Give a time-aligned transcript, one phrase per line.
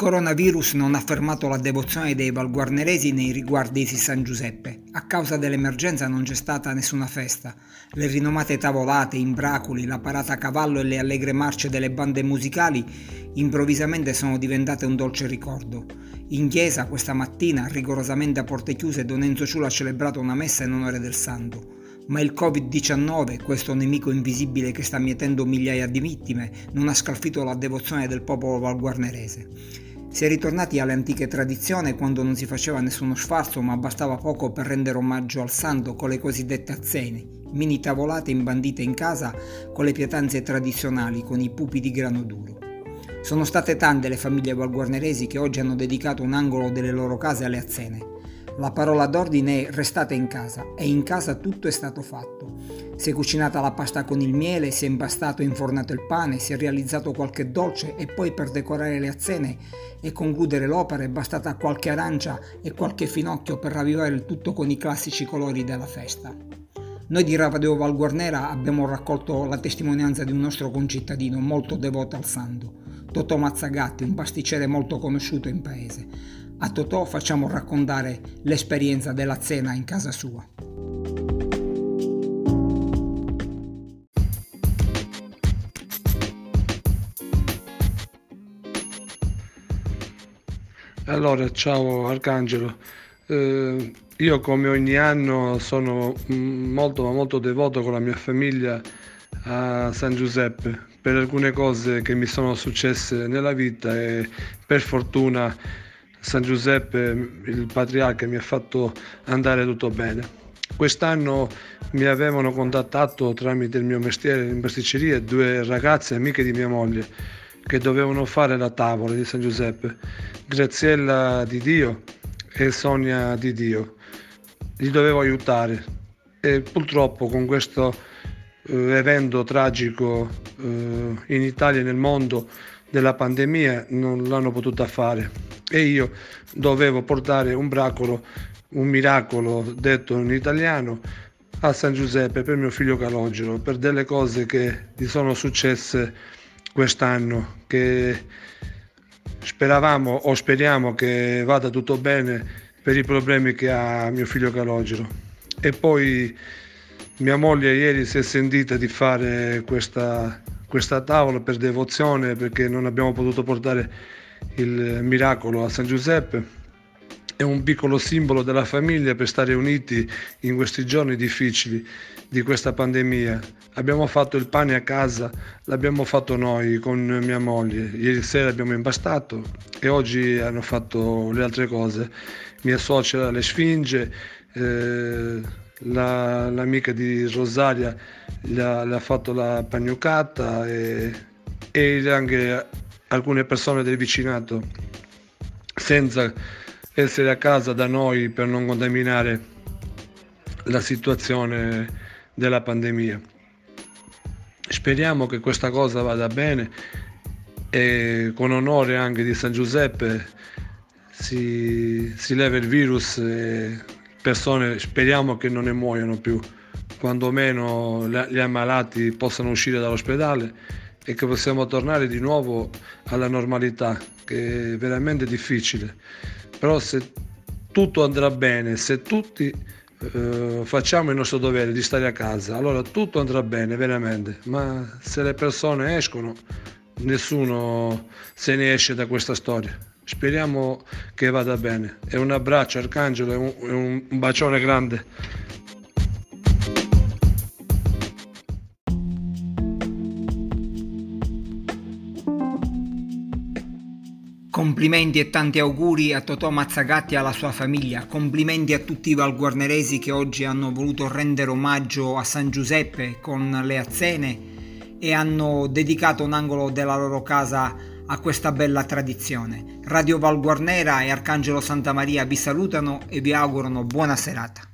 [0.00, 4.84] coronavirus non ha fermato la devozione dei valguarneresi nei riguardi di San Giuseppe.
[4.92, 7.54] A causa dell'emergenza non c'è stata nessuna festa.
[7.90, 12.82] Le rinomate tavolate, imbracoli, la parata a cavallo e le allegre marce delle bande musicali
[13.34, 15.84] improvvisamente sono diventate un dolce ricordo.
[16.28, 20.64] In chiesa questa mattina, rigorosamente a porte chiuse, Don Enzo Ciulo ha celebrato una messa
[20.64, 21.76] in onore del santo
[22.06, 27.44] ma il Covid-19, questo nemico invisibile che sta mietendo migliaia di vittime, non ha scalfito
[27.44, 29.89] la devozione del popolo valguarnerese.
[30.12, 34.50] Si è ritornati alle antiche tradizioni quando non si faceva nessuno sfarzo ma bastava poco
[34.50, 39.32] per rendere omaggio al santo con le cosiddette azzene, mini tavolate imbandite in casa
[39.72, 42.58] con le pietanze tradizionali con i pupi di grano duro.
[43.22, 47.44] Sono state tante le famiglie valguarneresi che oggi hanno dedicato un angolo delle loro case
[47.44, 48.18] alle azzene.
[48.56, 52.52] La parola d'ordine è restate in casa e in casa tutto è stato fatto.
[52.96, 56.38] Si è cucinata la pasta con il miele, si è impastato e infornato il pane,
[56.38, 59.56] si è realizzato qualche dolce e poi per decorare le azzene
[60.00, 64.68] e concludere l'opera è bastata qualche arancia e qualche finocchio per ravvivare il tutto con
[64.70, 66.34] i classici colori della festa.
[67.08, 72.24] Noi di Radio Valguarnera abbiamo raccolto la testimonianza di un nostro concittadino molto devoto al
[72.24, 76.06] santo, Totò Mazzagatti, un pasticcere molto conosciuto in paese.
[76.62, 80.46] A Totò facciamo raccontare l'esperienza della cena in casa sua.
[91.06, 92.76] Allora, ciao Arcangelo.
[93.26, 98.80] Eh, io come ogni anno sono molto ma molto devoto con la mia famiglia
[99.44, 104.28] a San Giuseppe per alcune cose che mi sono successe nella vita e
[104.66, 105.56] per fortuna
[106.20, 106.98] San Giuseppe,
[107.44, 108.92] il patriarca, mi ha fatto
[109.24, 110.38] andare tutto bene.
[110.76, 111.48] Quest'anno
[111.92, 117.06] mi avevano contattato tramite il mio mestiere in pasticceria due ragazze amiche di mia moglie
[117.62, 119.96] che dovevano fare la tavola di San Giuseppe,
[120.46, 122.02] Graziella di Dio
[122.52, 123.96] e Sonia di Dio.
[124.78, 125.84] Li dovevo aiutare
[126.40, 127.94] e purtroppo con questo
[128.66, 130.28] eh, evento tragico
[130.58, 132.48] eh, in Italia e nel mondo
[132.90, 135.30] della pandemia non l'hanno potuta fare.
[135.70, 136.10] E io
[136.52, 138.24] dovevo portare un bracolo,
[138.70, 141.00] un miracolo detto in italiano
[141.60, 146.14] a San Giuseppe per mio figlio Calogero per delle cose che gli sono successe
[146.72, 148.24] quest'anno che
[149.42, 152.44] speravamo o speriamo che vada tutto bene
[152.82, 155.06] per i problemi che ha mio figlio Calogero.
[155.60, 156.36] E poi
[157.18, 162.86] mia moglie ieri si è sentita di fare questa questa tavola per devozione perché non
[162.86, 163.90] abbiamo potuto portare
[164.54, 166.58] il miracolo a San Giuseppe.
[167.34, 170.08] È un piccolo simbolo della famiglia per stare uniti
[170.40, 171.84] in questi giorni difficili
[172.28, 173.40] di questa pandemia.
[173.74, 175.28] Abbiamo fatto il pane a casa,
[175.64, 177.90] l'abbiamo fatto noi con mia moglie.
[177.96, 179.42] Ieri sera abbiamo impastato
[179.80, 182.10] e oggi hanno fatto le altre cose.
[182.62, 184.14] Mia suocera le sfinge.
[184.52, 185.40] Eh,
[185.84, 187.96] la, l'amica di Rosaria
[188.42, 191.12] le ha, le ha, fatto la pagnucata e,
[191.70, 192.66] e anche
[193.08, 194.62] alcune persone del vicinato
[195.74, 196.32] senza
[196.94, 199.40] essere a casa da noi per non contaminare
[200.64, 201.88] la situazione
[202.34, 203.20] della pandemia.
[204.68, 206.70] Speriamo che questa cosa vada bene
[207.70, 210.26] e con onore anche di San Giuseppe
[211.10, 213.89] si, si leva il virus e
[214.20, 216.40] persone speriamo che non ne muoiano più,
[216.98, 220.52] quantomeno gli ammalati possano uscire dall'ospedale
[221.04, 222.70] e che possiamo tornare di nuovo
[223.04, 225.94] alla normalità, che è veramente difficile.
[226.58, 227.12] Però se
[227.72, 229.52] tutto andrà bene, se tutti
[230.12, 234.98] eh, facciamo il nostro dovere di stare a casa, allora tutto andrà bene veramente, ma
[235.00, 236.34] se le persone escono,
[237.00, 239.89] nessuno se ne esce da questa storia.
[240.10, 240.82] Speriamo
[241.14, 241.98] che vada bene.
[242.08, 243.54] E un abbraccio Arcangelo e un,
[244.10, 245.04] un bacione grande.
[254.50, 259.14] Complimenti e tanti auguri a Totò Mazzagatti e alla sua famiglia, complimenti a tutti i
[259.14, 264.38] valguarneresi che oggi hanno voluto rendere omaggio a San Giuseppe con le azzene
[264.98, 269.78] e hanno dedicato un angolo della loro casa a questa bella tradizione.
[269.84, 274.69] Radio Valguarnera e Arcangelo Santa Maria vi salutano e vi augurano buona serata.